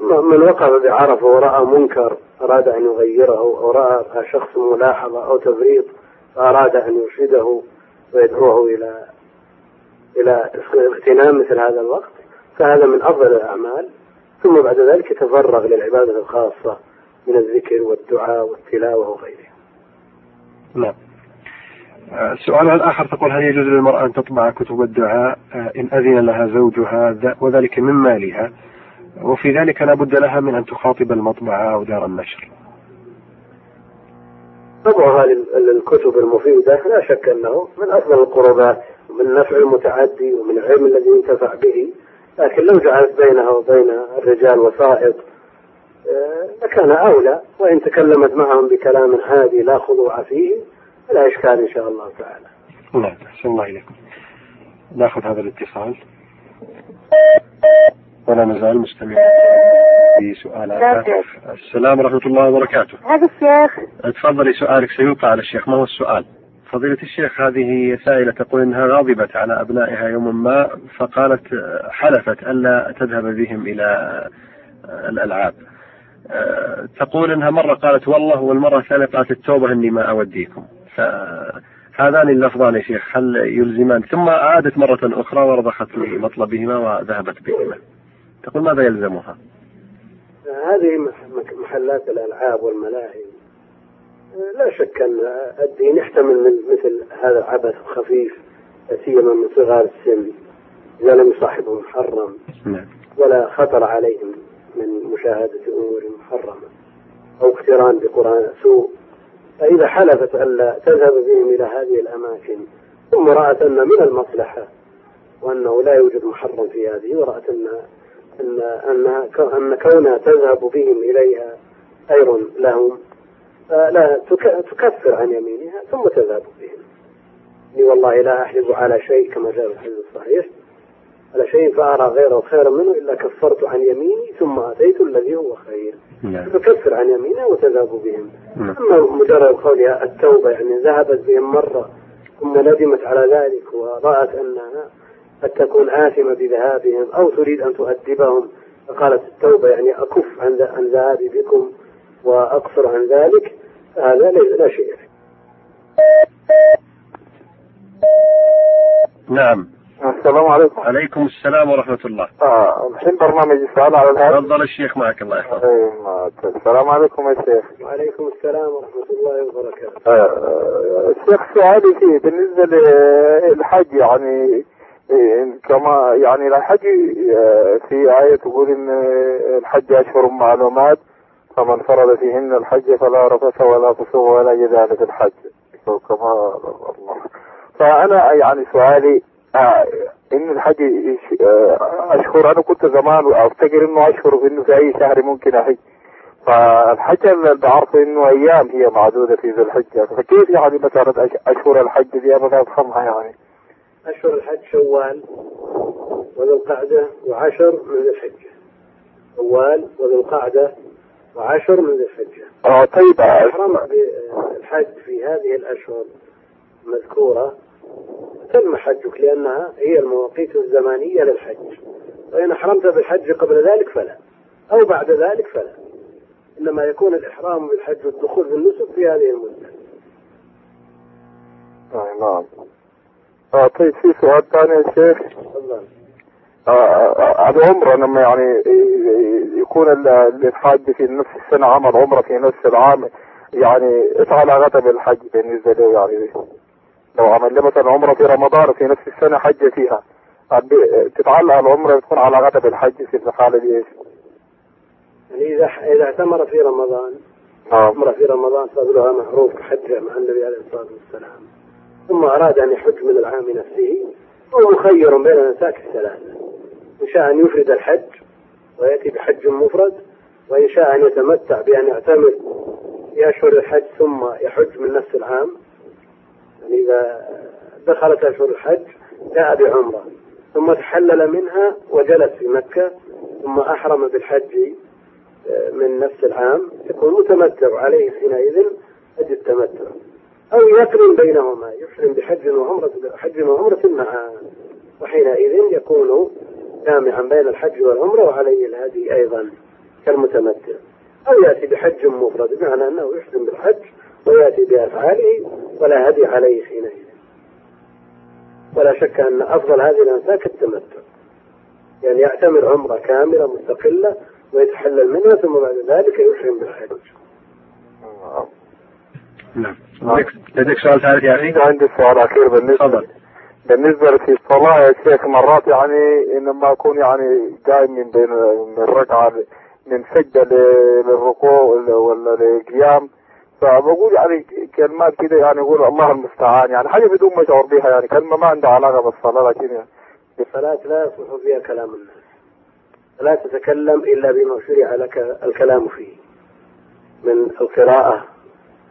من 0.00 0.42
وقف 0.42 0.82
بعرفة 0.82 1.26
ورأى 1.26 1.64
منكر 1.64 2.16
أراد 2.40 2.68
أن 2.68 2.84
يغيره 2.84 3.38
أو 3.38 3.70
رأى 3.70 4.04
شخص 4.32 4.56
ملاحظة 4.56 5.26
أو 5.26 5.36
تفريط 5.36 5.84
فأراد 6.34 6.76
أن 6.76 6.98
يرشده 6.98 7.62
ويدعوه 8.14 8.66
إلى 8.66 9.04
إلى 10.16 10.50
اغتنام 10.74 11.40
مثل 11.40 11.60
هذا 11.60 11.80
الوقت. 11.80 12.12
فهذا 12.58 12.86
من 12.86 13.02
أفضل 13.02 13.26
الأعمال. 13.26 13.88
ثم 14.42 14.60
بعد 14.60 14.80
ذلك 14.80 15.10
يتفرغ 15.10 15.66
للعبادة 15.66 16.18
الخاصة 16.18 16.78
من 17.26 17.36
الذكر 17.36 17.82
والدعاء 17.82 18.44
والتلاوة 18.44 19.08
وغيرها. 19.08 19.52
نعم. 20.74 20.94
السؤال 22.12 22.70
الآخر 22.70 23.06
تقول 23.06 23.32
هل 23.32 23.42
يجوز 23.44 23.66
للمرأة 23.66 24.04
أن 24.04 24.12
تطبع 24.12 24.50
كتب 24.50 24.82
الدعاء 24.82 25.38
آه، 25.54 25.72
إن 25.76 25.88
أذن 25.92 26.18
لها 26.18 26.46
زوجها 26.46 27.16
وذلك 27.40 27.78
من 27.78 27.92
مالها 27.92 28.52
وفي 29.22 29.52
ذلك 29.52 29.82
لا 29.82 29.94
بد 29.94 30.18
لها 30.20 30.40
من 30.40 30.54
أن 30.54 30.64
تخاطب 30.64 31.12
المطبعة 31.12 31.74
أو 31.74 31.82
دار 31.84 32.04
النشر. 32.06 32.48
طبعها 34.84 35.26
لل- 35.26 35.46
للكتب 35.74 36.18
المفيدة 36.18 36.80
لا 36.86 37.02
شك 37.08 37.28
أنه 37.28 37.68
من 37.78 37.90
أفضل 37.90 38.14
القربات 38.14 38.82
ومن 39.10 39.20
النفع 39.26 39.56
المتعدي 39.56 40.34
ومن 40.34 40.58
العلم 40.58 40.86
الذي 40.86 41.08
ينتفع 41.16 41.54
به. 41.54 41.88
لكن 42.38 42.62
لو 42.62 42.78
جعلت 42.78 43.16
بينها 43.22 43.50
وبين 43.50 43.90
الرجال 44.18 44.58
وسائط 44.58 45.14
آه، 46.08 46.64
لكان 46.66 46.90
أولى 46.90 47.40
وإن 47.58 47.80
تكلمت 47.80 48.34
معهم 48.34 48.68
بكلام 48.68 49.14
هادي 49.26 49.62
لا 49.62 49.78
خضوع 49.78 50.22
فيه. 50.22 50.54
فلا 51.08 51.28
إشكال 51.28 51.68
إن 51.68 51.74
شاء 51.74 51.88
الله 51.88 52.12
تعالى. 52.18 52.46
نعم 52.94 53.16
أحسن 53.26 53.48
الله 53.48 53.64
إليكم. 53.64 53.94
نأخذ 54.96 55.22
هذا 55.22 55.40
الاتصال. 55.40 55.96
ولا 58.26 58.44
نزال 58.44 58.78
مستمعين 58.78 59.18
في 60.18 60.34
سؤال 60.34 60.72
آخر. 60.72 61.24
السلام 61.52 61.98
ورحمة 61.98 62.26
الله 62.26 62.48
وبركاته. 62.48 62.98
هذا 63.04 63.26
الشيخ. 63.26 63.80
تفضلي 64.14 64.52
سؤالك 64.52 64.90
سيوقع 64.90 65.28
على 65.28 65.40
الشيخ. 65.40 65.68
ما 65.68 65.76
هو 65.76 65.84
السؤال؟ 65.84 66.24
فضيلة 66.70 67.02
الشيخ 67.02 67.40
هذه 67.40 67.98
سائلة 68.04 68.32
تقول 68.32 68.62
إنها 68.62 68.86
غضبت 68.86 69.36
على 69.36 69.60
أبنائها 69.60 70.08
يوما 70.08 70.32
ما 70.32 70.70
فقالت 70.96 71.46
حلفت 71.90 72.42
الا 72.42 72.94
تذهب 73.00 73.24
بهم 73.24 73.66
إلى 73.66 74.28
الألعاب. 74.84 75.54
تقول 76.98 77.32
إنها 77.32 77.50
مرة 77.50 77.74
قالت 77.74 78.08
والله 78.08 78.40
والمرة 78.40 78.78
الثانية 78.78 79.06
قالت 79.06 79.30
التوبة 79.30 79.72
إني 79.72 79.90
ما 79.90 80.02
أوديكم. 80.02 80.64
فهذان 80.98 82.28
اللفظان 82.28 82.74
يا 82.74 82.80
شيخ 82.82 83.16
هل 83.16 83.36
يلزمان 83.36 84.02
ثم 84.02 84.28
عادت 84.28 84.78
مرة 84.78 84.98
أخرى 85.20 85.40
ورضخت 85.42 85.94
لمطلبهما 85.98 86.76
وذهبت 86.78 87.42
بهما. 87.42 87.76
تقول 88.42 88.62
ماذا 88.62 88.82
يلزمها؟ 88.82 89.36
هذه 90.64 90.96
مح- 90.98 91.52
محلات 91.62 92.08
الألعاب 92.08 92.62
والملاهي 92.62 93.20
لا 94.58 94.70
شك 94.70 95.02
أن 95.02 95.18
الدين 95.62 95.96
يحتمل 95.96 96.34
من 96.36 96.52
مثل 96.72 97.04
هذا 97.22 97.38
العبث 97.38 97.74
الخفيف 97.80 98.32
لا 98.90 98.96
سيما 99.04 99.32
من 99.34 99.48
صغار 99.56 99.84
السن 99.84 100.30
إذا 101.00 101.14
لم 101.14 101.30
يصاحبه 101.30 101.80
محرم 101.80 102.36
نعم. 102.66 102.86
ولا 103.16 103.48
خطر 103.50 103.84
عليهم 103.84 104.32
من 104.76 105.10
مشاهدة 105.14 105.60
أمور 105.68 106.02
محرمة 106.20 106.68
أو 107.42 107.48
اقتران 107.52 107.98
بقرآن 107.98 108.48
سوء 108.62 108.90
فإذا 109.60 109.86
حلفت 109.86 110.34
ألا 110.34 110.78
تذهب 110.86 111.12
بهم 111.12 111.48
إلى 111.48 111.64
هذه 111.64 112.00
الأماكن 112.00 112.58
ثم 113.10 113.28
رأت 113.28 113.62
أن 113.62 113.76
من 113.88 114.00
المصلحة 114.02 114.66
وأنه 115.42 115.82
لا 115.82 115.94
يوجد 115.94 116.24
محرم 116.24 116.68
في 116.68 116.88
هذه 116.88 117.16
ورأت 117.16 117.48
أن 117.48 117.66
أن 118.40 118.60
أن 118.90 119.06
أن 119.40 119.74
كونها 119.74 120.18
تذهب 120.18 120.58
بهم 120.74 120.96
إليها 121.02 121.56
خير 122.08 122.36
لهم 122.58 122.98
لا 123.70 124.20
تك- 124.30 124.64
تكفر 124.70 125.14
عن 125.14 125.30
يمينها 125.32 125.82
ثم 125.90 126.02
تذهب 126.08 126.42
بهم. 126.60 126.78
إني 127.74 127.82
والله 127.84 128.20
لا 128.20 128.42
أحلف 128.42 128.70
على 128.70 129.00
شيء 129.00 129.30
كما 129.32 129.50
جاء 129.50 129.66
في 129.68 129.72
الحديث 129.72 129.98
الصحيح 130.08 130.46
على 131.34 131.48
شيء 131.48 131.74
فأرى 131.74 132.04
غيره 132.14 132.40
خيرا 132.40 132.70
منه 132.70 132.92
إلا 132.92 133.14
كفرت 133.14 133.64
عن 133.64 133.82
يميني 133.82 134.32
ثم 134.38 134.58
أتيت 134.58 134.97
هو 135.36 135.54
خير 135.54 135.94
نعم. 136.22 136.48
تكفر 136.48 136.94
عن 136.94 137.10
يمينها 137.10 137.46
وتذهب 137.46 137.88
بهم 138.04 138.30
نعم. 138.56 138.74
أما 138.78 139.16
مجرد 139.16 139.54
قولها 139.54 140.04
التوبة 140.04 140.50
يعني 140.50 140.78
ذهبت 140.84 141.20
بهم 141.20 141.52
مرة 141.52 141.90
ثم 142.40 142.58
ندمت 142.58 143.04
على 143.04 143.20
ذلك 143.20 143.74
ورأت 143.74 144.34
أنها 144.34 144.90
قد 145.42 145.50
تكون 145.50 145.90
آثمة 145.90 146.34
بذهابهم 146.34 147.06
أو 147.14 147.30
تريد 147.30 147.60
أن 147.60 147.74
تؤدبهم 147.74 148.48
فقالت 148.88 149.22
التوبة 149.28 149.68
يعني 149.68 149.92
أكف 149.92 150.24
عن 150.40 150.58
عن 150.60 150.86
ذهابي 150.86 151.28
بكم 151.28 151.72
وأقصر 152.24 152.88
عن 152.88 153.08
ذلك 153.08 153.54
هذا 153.96 154.30
ليس 154.30 154.60
لا 154.60 154.68
شيء 154.68 154.94
فيه. 154.96 155.08
نعم. 159.28 159.77
السلام 160.04 160.46
عليكم. 160.46 160.80
عليكم 160.80 161.26
السلام 161.26 161.70
ورحمة 161.70 161.98
الله. 162.04 162.28
آه 162.42 162.88
الحين 162.88 163.16
برنامج 163.16 163.50
السؤال 163.50 163.96
على 163.96 164.10
الهاتف. 164.10 164.38
تفضل 164.38 164.62
الشيخ 164.62 164.96
معك 164.96 165.22
الله 165.22 165.38
يحفظك. 165.38 165.64
إيه، 165.64 165.90
السلام 166.56 166.88
عليكم 166.88 167.28
يا 167.28 167.34
شيخ. 167.34 167.64
وعليكم 167.82 168.30
السلام 168.36 168.70
ورحمة 168.70 169.06
الله 169.10 169.46
وبركاته. 169.46 170.10
آه، 170.10 171.10
الشيخ 171.10 171.40
سؤالي 171.54 171.98
فيه 172.00 172.18
بالنسبة 172.18 172.64
للحج 172.64 173.92
يعني 173.92 174.64
إيه، 175.10 175.58
كما 175.68 176.14
يعني 176.14 176.48
الحج 176.48 176.86
آه، 177.36 177.80
في 177.88 178.22
آية 178.22 178.36
تقول 178.36 178.68
إن 178.68 178.90
الحج 179.58 179.92
أشهر 179.92 180.28
معلومات 180.30 180.98
فمن 181.56 181.76
فرض 181.76 182.16
فيهن 182.16 182.54
الحج 182.56 182.94
فلا 182.94 183.28
رفث 183.28 183.60
ولا 183.60 183.92
فسوق 183.92 184.30
ولا 184.30 184.54
جدال 184.54 184.96
في 184.96 185.04
الحج. 185.04 185.32
كما 186.08 186.32
الله. 186.98 187.16
فأنا 187.78 188.32
يعني 188.32 188.64
سؤالي 188.72 189.22
آه 189.54 189.86
ان 190.32 190.50
الحج 190.50 190.82
آه 191.40 192.20
أشهر. 192.20 192.50
أنا 192.52 192.60
كنت 192.62 192.86
زمان 192.86 193.32
أفتكر 193.32 193.84
إنه 193.84 194.08
أشهر 194.08 194.46
إنه 194.46 194.62
في 194.62 194.76
أي 194.76 194.92
شهر 194.92 195.22
ممكن 195.22 195.54
احج 195.54 195.76
فالحج 196.46 197.26
اللي 197.26 197.54
بعرفه 197.54 198.02
إنه 198.02 198.28
أيام 198.28 198.68
هي 198.68 198.86
معدودة 198.86 199.36
في 199.36 199.50
ذي 199.50 199.62
الحجة. 199.62 200.04
فكيف 200.16 200.50
يعني 200.50 200.78
مثلا 200.78 201.28
أشهر 201.46 201.80
الحج 201.80 202.18
دي؟ 202.18 202.36
أبغى 202.36 202.60
أفهمها 202.60 203.02
يعني. 203.04 203.34
أشهر 204.06 204.34
الحج 204.34 204.58
شوال 204.72 205.22
وذو 206.36 206.54
القعدة 206.56 207.06
وعشر 207.26 207.72
من 207.86 208.02
ذي 208.02 208.08
الحجة. 208.10 208.50
شوال 209.36 209.88
وذو 209.98 210.20
القعدة 210.20 210.72
وعشر 211.36 211.80
من 211.80 211.96
ذي 211.96 212.04
الحجة. 212.04 212.44
آه 212.66 212.84
طيب. 212.84 213.16
بالحج 213.16 214.86
في 215.04 215.24
هذه 215.24 215.54
الأشهر 215.54 216.04
المذكورة 216.86 217.54
تم 218.52 218.76
حجك 218.76 219.20
لأنها 219.20 219.72
هي 219.78 219.98
المواقيت 219.98 220.56
الزمانية 220.56 221.22
للحج. 221.22 221.56
وإن 222.32 222.50
أحرمت 222.52 222.86
بالحج 222.86 223.32
قبل 223.32 223.68
ذلك 223.68 223.88
فلا 223.88 224.16
أو 224.72 224.78
بعد 224.86 225.10
ذلك 225.10 225.46
فلا. 225.46 225.72
إنما 226.60 226.84
يكون 226.84 227.14
الإحرام 227.14 227.68
بالحج 227.68 227.96
والدخول 228.06 228.48
في 228.48 228.54
النسك 228.54 228.92
في 228.94 229.08
هذه 229.08 229.30
المدة. 229.30 229.68
آه 231.94 232.06
نعم. 232.20 232.44
آه 233.54 233.66
طيب 233.66 233.94
في 233.94 234.14
سؤال 234.20 234.42
ثاني 234.50 234.72
يا 234.72 234.82
شيخ؟ 234.94 235.18
تفضل. 235.28 235.80
آه، 236.68 236.72
آه، 236.72 237.50
العمرة 237.50 237.94
لما 237.96 238.20
يعني 238.20 238.62
يكون 239.60 239.92
ال- 239.92 240.08
الحاج 240.46 240.90
في 240.90 241.02
نفس 241.02 241.28
السنة 241.46 241.66
عمل 241.66 241.96
عمرة 241.96 242.20
في 242.20 242.32
نفس 242.38 242.66
العام 242.66 243.08
يعني 243.54 244.02
إيش 244.20 244.28
علاقتها 244.28 244.80
بالحج 244.80 245.18
بالنسبة 245.34 245.72
له 245.72 245.92
يعني 246.10 246.30
لو 247.18 247.26
عمل 247.26 247.54
له 247.54 247.62
مثلا 247.62 247.90
عمرة 247.90 248.14
في 248.14 248.22
رمضان 248.22 248.72
في 248.72 248.84
نفس 248.84 249.02
السنة 249.08 249.38
حج 249.38 249.68
فيها. 249.74 250.02
تتعلق 251.16 251.54
العمرة 251.54 252.00
تكون 252.00 252.18
علاقتها 252.18 252.58
بالحج 252.58 253.04
في 253.10 253.16
الحالة 253.16 253.58
دي 253.58 253.76
إيش؟ 253.76 253.86
يعني 255.30 255.54
إذا 255.56 255.66
إذا 255.94 256.04
اعتمر 256.04 256.46
في 256.46 256.58
رمضان 256.60 257.14
نعم 257.72 257.82
عمرة 257.82 258.10
في 258.12 258.24
رمضان 258.24 258.68
فضلها 258.68 259.12
معروف 259.12 259.52
كحجه 259.54 260.00
مع 260.00 260.16
النبي 260.16 260.44
عليه 260.44 260.56
الصلاة 260.66 260.86
والسلام. 260.92 261.40
ثم 262.08 262.24
أراد 262.24 262.58
أن 262.58 262.72
يحج 262.72 263.04
من 263.04 263.16
العام 263.16 263.50
نفسه 263.50 264.06
هو 264.54 264.70
مخير 264.70 265.16
بين 265.16 265.32
الانساك 265.32 265.76
الثلاثة. 265.86 266.34
إن 267.02 267.08
شاء 267.08 267.30
أن 267.30 267.46
يفرد 267.46 267.70
الحج 267.70 268.02
ويأتي 268.78 269.08
بحج 269.10 269.46
مفرد 269.46 269.94
وإن 270.48 270.68
شاء 270.68 270.94
أن 270.94 271.06
يتمتع 271.06 271.60
بأن 271.60 271.86
يعتمر 271.88 272.32
في 273.14 273.28
اشهر 273.28 273.52
الحج 273.52 273.84
ثم 273.98 274.24
يحج 274.40 274.78
من 274.78 274.92
نفس 274.92 275.14
العام. 275.14 275.56
يعني 276.62 276.84
إذا 276.84 277.28
دخلت 277.86 278.24
اشهر 278.24 278.48
الحج 278.48 278.82
جاء 279.34 279.56
بعمرة 279.56 280.04
ثم 280.54 280.72
تحلل 280.72 281.32
منها 281.32 281.76
وجلس 281.90 282.30
في 282.38 282.48
مكة 282.48 282.90
ثم 283.42 283.58
أحرم 283.58 284.08
بالحج 284.08 284.72
من 285.72 286.00
نفس 286.00 286.24
العام 286.24 286.62
يكون 286.90 287.12
متمتع 287.20 287.78
عليه 287.78 288.10
حينئذ 288.10 288.64
حج 289.18 289.32
التمتع. 289.32 289.90
أو 290.52 290.68
يقرن 290.68 291.16
بينهما 291.16 291.72
يحرم 291.72 292.12
بحج 292.12 292.48
وعمرة 292.48 292.90
حج 293.16 293.42
وعمرة 293.42 293.80
معا. 293.84 294.30
وحينئذ 295.00 295.72
يكون 295.72 296.30
جامعا 296.86 297.22
بين 297.22 297.48
الحج 297.48 297.82
والعمرة 297.82 298.24
وعليه 298.24 298.66
الهدي 298.66 299.14
أيضا 299.14 299.50
كالمتمتع. 300.06 300.72
أو 301.28 301.42
يأتي 301.42 301.66
بحج 301.66 302.06
مفرد 302.06 302.58
بمعنى 302.58 302.88
أنه 302.88 303.10
يحرم 303.16 303.44
بالحج 303.44 303.82
ويأتي 304.28 304.64
بأفعاله 304.64 305.50
ولا 305.80 306.08
هدي 306.08 306.26
عليه 306.26 306.64
حينئذ. 306.64 307.08
ولا 308.76 309.00
شك 309.00 309.20
أن 309.20 309.42
أفضل 309.42 309.80
هذه 309.80 310.02
الأنساك 310.02 310.46
التمتع. 310.46 310.96
يعني 312.02 312.20
يعتمر 312.20 312.68
عمرة 312.72 312.96
كاملة 312.96 313.54
مستقلة 313.54 314.16
ويتحلل 314.52 315.10
منها 315.12 315.36
ثم 315.36 315.52
بعد 315.52 315.74
ذلك 315.88 316.14
يحرم 316.18 316.58
بالحج 316.60 316.98
نعم. 319.54 319.76
لديك- 320.56 320.78
سؤال 320.78 321.00
ثالث 321.00 321.24
يا 321.24 321.34
أخي؟ 321.34 321.52
عندي 321.60 321.88
سؤال 321.96 322.18
أخير 322.18 322.48
بالنسبة 322.48 322.76
تفضل. 322.88 323.06
بالنسبة 323.68 324.16
في 324.16 324.32
الصلاة 324.32 324.80
يا 324.80 324.94
شيخ 325.04 325.26
مرات 325.26 325.66
يعني 325.66 326.24
لما 326.40 326.72
أكون 326.72 326.98
يعني 326.98 327.52
جاي 327.66 327.86
من 327.86 328.10
بين 328.10 328.30
من 328.76 328.82
الركعة 328.82 329.32
من 329.86 330.04
سجدة 330.14 330.42
للركوع 331.06 331.60
ولا 331.62 331.94
ولا 331.94 332.30
للقيام. 332.36 333.08
فبقول 333.60 334.14
يعني 334.14 334.46
كلمات 334.76 335.14
كده 335.14 335.36
يعني 335.36 335.58
يقول 335.58 335.84
الله 335.84 336.10
المستعان 336.12 336.70
يعني 336.70 336.88
حاجة 336.88 337.06
بدون 337.06 337.30
ما 337.36 337.42
أشعر 337.42 337.62
بها 337.62 337.90
يعني 337.90 338.08
كلمة 338.08 338.36
ما 338.36 338.46
عندها 338.46 338.70
علاقة 338.70 339.10
بالصلاة 339.10 339.50
لكن 339.50 339.70
يعني 339.74 339.86
الصلاة 340.40 340.78
لا 340.84 341.04
يصلح 341.04 341.42
فيها 341.42 341.58
كلام 341.58 341.94
الناس. 341.94 342.28
لا 343.20 343.34
تتكلم 343.34 344.00
إلا 344.00 344.32
بما 344.32 344.60
شرع 344.66 344.94
لك 344.94 345.38
الكلام 345.42 345.88
فيه. 345.88 346.16
من 347.24 347.50
القراءة 347.60 348.24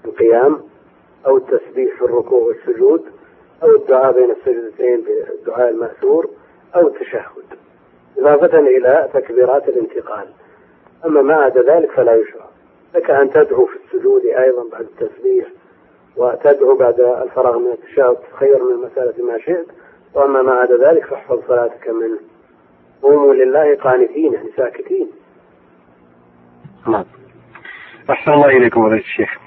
في 0.03 0.09
القيام 0.09 0.61
أو 1.27 1.37
التسبيح 1.37 1.95
في 1.97 2.05
الركوع 2.05 2.41
والسجود 2.41 3.05
أو 3.63 3.75
الدعاء 3.75 4.13
بين 4.13 4.31
السجدتين 4.31 5.01
بالدعاء 5.01 5.69
المأثور 5.69 6.29
أو 6.75 6.87
التشهد. 6.87 7.45
إضافة 8.17 8.59
إلى 8.59 9.09
تكبيرات 9.13 9.69
الانتقال. 9.69 10.27
أما 11.05 11.21
ما 11.21 11.35
عدا 11.35 11.61
ذلك 11.61 11.91
فلا 11.91 12.15
يشرع. 12.15 12.45
لك 12.97 13.09
أن 13.09 13.29
تدعو 13.29 13.65
في 13.65 13.75
السجود 13.85 14.21
أيضا 14.25 14.69
بعد 14.71 14.81
التسبيح 14.81 15.47
وتدعو 16.17 16.77
بعد 16.77 16.99
الفراغ 16.99 17.59
من 17.59 17.71
التشهد 17.71 18.15
تخير 18.31 18.63
من 18.63 18.71
المسألة 18.71 19.25
ما 19.25 19.37
شئت. 19.37 19.67
وأما 20.13 20.41
ما 20.41 20.51
عدا 20.51 20.89
ذلك 20.89 21.05
فاحفظ 21.05 21.39
صلاتك 21.47 21.89
منه. 21.89 22.19
قوموا 23.01 23.33
لله 23.33 23.75
قانتين 23.75 24.33
يعني 24.33 24.49
ساكتين. 24.57 25.07
نعم. 26.87 27.05
أحسن 28.09 28.31
الله 28.31 28.47
إليكم 28.47 28.81
فضيلة 28.81 29.01
الشيخ. 29.01 29.37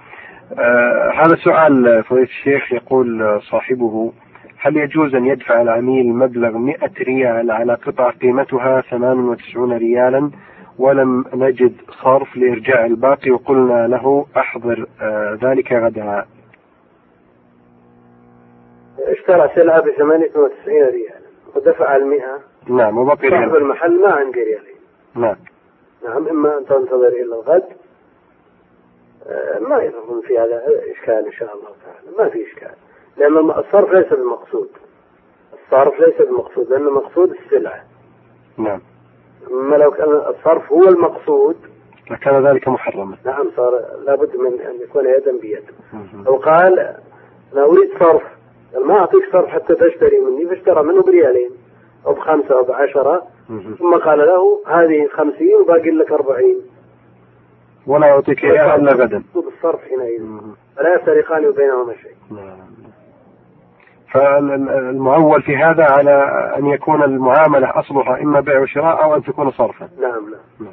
آه 0.58 1.10
هذا 1.10 1.36
سؤال 1.36 2.04
فضيلة 2.04 2.26
الشيخ. 2.26 2.72
يقول 2.72 3.40
صاحبه 3.50 4.12
هل 4.58 4.76
يجوز 4.76 5.14
أن 5.14 5.26
يدفع 5.26 5.62
العميل 5.62 6.06
مبلغ 6.06 6.58
100 6.58 6.76
ريال 7.00 7.50
على 7.50 7.74
قطعة 7.74 8.10
قيمتها 8.10 8.80
98 8.80 9.72
ريالا؟ 9.72 10.30
ولم 10.78 11.24
نجد 11.35 11.72
صرف 12.02 12.37
لإرجاع 12.37 12.87
الباقي 12.87 13.30
وقلنا 13.30 13.87
له 13.88 14.26
أحضر 14.37 14.87
آه 15.02 15.38
ذلك 15.42 15.72
غدا. 15.72 16.26
اشترى 18.98 19.50
سلعة 19.54 19.80
ب 19.80 19.90
98 19.90 20.76
ريال 20.76 21.22
ودفع 21.56 21.96
المئة. 21.96 22.38
نعم 22.68 22.98
وبقي 22.98 23.30
صاحب 23.30 23.33
ريال 23.33 23.56
المحل 23.56 24.02
ما 24.02 24.12
عندي 24.12 24.40
ريالين 24.42 24.76
نعم. 25.14 25.37
نعم 26.04 26.28
إما 26.28 26.59
أن 26.59 26.64
تنتظر 26.66 27.09
إلى 27.09 27.22
الغد. 27.22 27.64
آه، 29.26 29.59
ما 29.59 29.83
يظن 29.83 30.20
في 30.26 30.38
هذا 30.38 30.62
إشكال 30.92 31.26
إن 31.26 31.33
شاء 31.33 31.54
الله 31.54 31.70
تعالى. 31.85 32.18
ما 32.18 32.28
في 32.28 32.46
إشكال. 32.46 32.74
لأن 33.16 33.50
الصرف 33.50 33.92
ليس 33.92 34.09
بالمقصود 34.09 34.68
الصرف 35.52 36.00
ليس 36.00 36.16
بالمقصود 36.18 36.70
لأن 36.70 36.87
المقصود 36.87 37.30
السلعة. 37.30 37.85
نعم. 38.59 38.80
أما 39.50 39.76
لو 39.76 39.90
كان 39.90 40.09
الصرف 40.09 40.72
هو 40.72 40.88
المقصود. 40.88 41.57
لكان 42.11 42.46
ذلك 42.46 42.68
محرما. 42.68 43.16
نعم 43.24 43.50
صار 43.57 43.81
لابد 44.07 44.37
من 44.37 44.61
أن 44.61 44.81
يكون 44.83 45.07
يدا 45.07 45.38
بيد. 45.42 45.64
لو 46.26 46.35
قال 46.35 46.79
أنا 47.53 47.64
أريد 47.64 47.90
صرف. 47.98 48.22
ما 48.85 48.98
أعطيك 48.98 49.22
صرف 49.33 49.46
حتى 49.46 49.74
تشتري 49.74 50.20
مني 50.20 50.46
فاشترى 50.46 50.83
منه 50.83 51.03
بريالين 51.03 51.50
أو 52.07 52.12
بخمسة 52.12 52.59
أو 52.59 52.64
بعشرة. 52.64 53.26
ثم 53.79 53.94
قال 53.94 54.18
له 54.18 54.61
هذه 54.66 55.09
خمسين 55.12 55.55
وباقي 55.61 55.90
لك 55.90 56.12
أربعين. 56.12 56.61
ولا 57.87 58.11
أعطيك 58.11 58.44
إياها 58.44 58.76
إلا 58.76 58.92
غدا. 58.92 59.22
الصرف 59.37 59.81
حينئذ. 59.81 60.22
فلا 60.76 60.94
يفترقان 60.94 61.50
بينهما 61.50 61.94
شيء. 61.94 62.14
نعم. 62.31 62.79
فالمعول 64.11 65.42
في 65.42 65.57
هذا 65.57 65.85
على 65.85 66.25
أن 66.59 66.66
يكون 66.66 67.03
المعاملة 67.03 67.79
أصلها 67.79 68.23
إما 68.23 68.40
بيع 68.40 68.61
وشراء 68.61 69.03
أو 69.03 69.16
أن 69.16 69.23
تكون 69.23 69.51
صرفا. 69.51 69.88
نعم 70.01 70.31
نعم. 70.61 70.73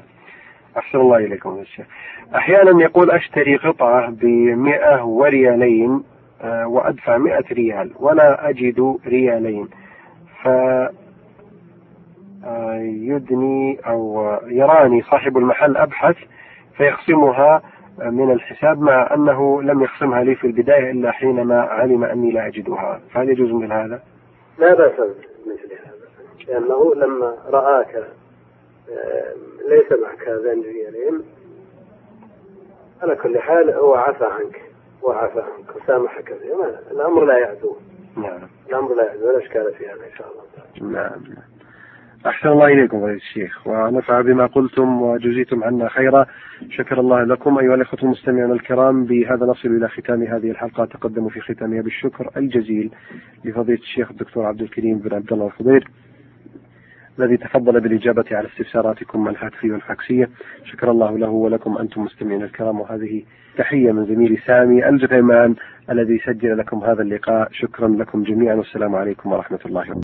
أحسن 0.78 1.00
الله 1.00 1.18
إليكم 1.18 1.58
يا 1.58 1.64
شيخ. 1.64 1.86
أحيانا 2.36 2.84
يقول 2.84 3.12
أشتري 3.12 3.56
قطعة 3.56 4.10
بمئة 4.10 5.04
وريالين 5.04 6.04
آه، 6.42 6.68
وأدفع 6.68 7.18
مئة 7.18 7.46
ريال 7.52 7.92
ولا 8.00 8.50
أجد 8.50 8.98
ريالين. 9.08 9.70
ف 10.44 10.48
آه، 12.46 12.80
يدني 12.82 13.80
أو 13.88 14.32
يراني 14.48 15.02
صاحب 15.02 15.38
المحل 15.38 15.78
أبحث 15.78 16.16
فيخصمها 16.78 17.62
من 18.00 18.32
الحساب 18.32 18.82
مع 18.82 19.14
أنه 19.14 19.62
لم 19.62 19.84
يخصمها 19.84 20.24
لي 20.24 20.36
في 20.36 20.48
البداية 20.48 20.92
إلا 20.92 21.12
حينما 21.12 21.62
علم 21.62 22.04
أني 22.04 22.32
لا 22.32 22.48
أجدها. 22.48 23.02
فهل 23.14 23.30
يجوز 23.30 23.52
مثل 23.52 23.74
هذا؟ 23.74 24.02
لا 24.58 24.74
بأس 24.74 25.00
مثل 25.46 25.74
هذا 25.74 25.98
لأنه 26.48 26.96
لما 26.96 27.38
رآك 27.50 27.96
آه، 28.90 29.34
ليس 29.70 29.92
معك 29.92 30.28
هذان 30.28 30.60
الريالين 30.60 31.22
على 33.02 33.16
كل 33.16 33.40
حال 33.40 33.72
هو 33.72 33.96
عفى 33.96 34.26
عنك 34.26 34.62
وعفى 35.04 35.40
عنك 35.40 35.76
وسامحك 35.76 36.34
فيه 36.34 36.54
الأمر 36.92 37.26
لا 37.26 37.38
يعدو. 37.38 37.76
نعم. 38.18 38.50
الأمر 38.70 38.96
لا 38.96 39.04
يحدث 39.08 39.24
ولا 39.24 39.38
إشكال 39.38 39.74
في 39.74 39.88
هذا 39.88 40.06
إن 40.06 40.18
شاء 40.18 40.28
الله. 40.28 40.92
نعم. 40.92 41.24
أحسن 42.28 42.50
الله 42.50 42.66
إليكم 42.66 43.00
فضيلة 43.00 43.16
الشيخ. 43.16 43.68
ونفع 43.68 44.22
بما 44.22 44.46
قلتم 44.46 45.02
وجزيتم 45.02 45.64
عنا 45.64 45.90
خيرا. 45.90 46.26
شكر 46.70 47.00
الله 47.00 47.24
لكم 47.24 47.58
أيها 47.58 47.76
الإخوة 47.76 48.00
المستمعون 48.04 48.52
الكرام 48.52 49.06
بهذا 49.06 49.46
نصل 49.46 49.70
إلى 49.70 49.88
ختام 49.88 50.24
هذه 50.24 50.52
الحلقة. 50.52 50.86
تقدم 50.86 51.30
في 51.30 51.42
ختامها 51.42 51.82
بالشكر 51.82 52.30
الجزيل 52.38 52.92
لفضيلة 53.46 53.80
الشيخ 53.80 54.12
الدكتور 54.12 54.46
عبد 54.46 54.62
الكريم 54.62 54.98
بن 54.98 55.16
عبد 55.16 55.34
الله 55.34 55.46
الخضير 55.46 55.88
الذي 57.20 57.38
تفضل 57.38 57.80
بالإجابة 57.80 58.26
على 58.32 58.48
استفساراتكم 58.48 59.28
الهاتفية 59.28 59.72
والفاكسية. 59.72 60.30
شكر 60.64 60.92
الله 60.92 61.18
له 61.18 61.30
ولكم 61.30 61.78
أنتم 61.78 62.02
مستمعين 62.02 62.44
الكرام. 62.44 62.80
وهذه 62.80 63.24
تحية 63.58 63.92
من 63.92 64.06
زميلي 64.06 64.38
سامي 64.38 64.90
الجثيمان 64.90 65.56
الذي 65.90 66.20
سجل 66.26 66.58
لكم 66.58 66.78
هذا 66.78 67.02
اللقاء. 67.02 67.48
شكرا 67.52 67.88
لكم 67.88 68.24
جميعا. 68.24 68.56
والسلام 68.56 68.96
عليكم 68.96 69.32
ورحمة 69.32 69.60
الله 69.66 69.92
وبركاته. 69.92 69.96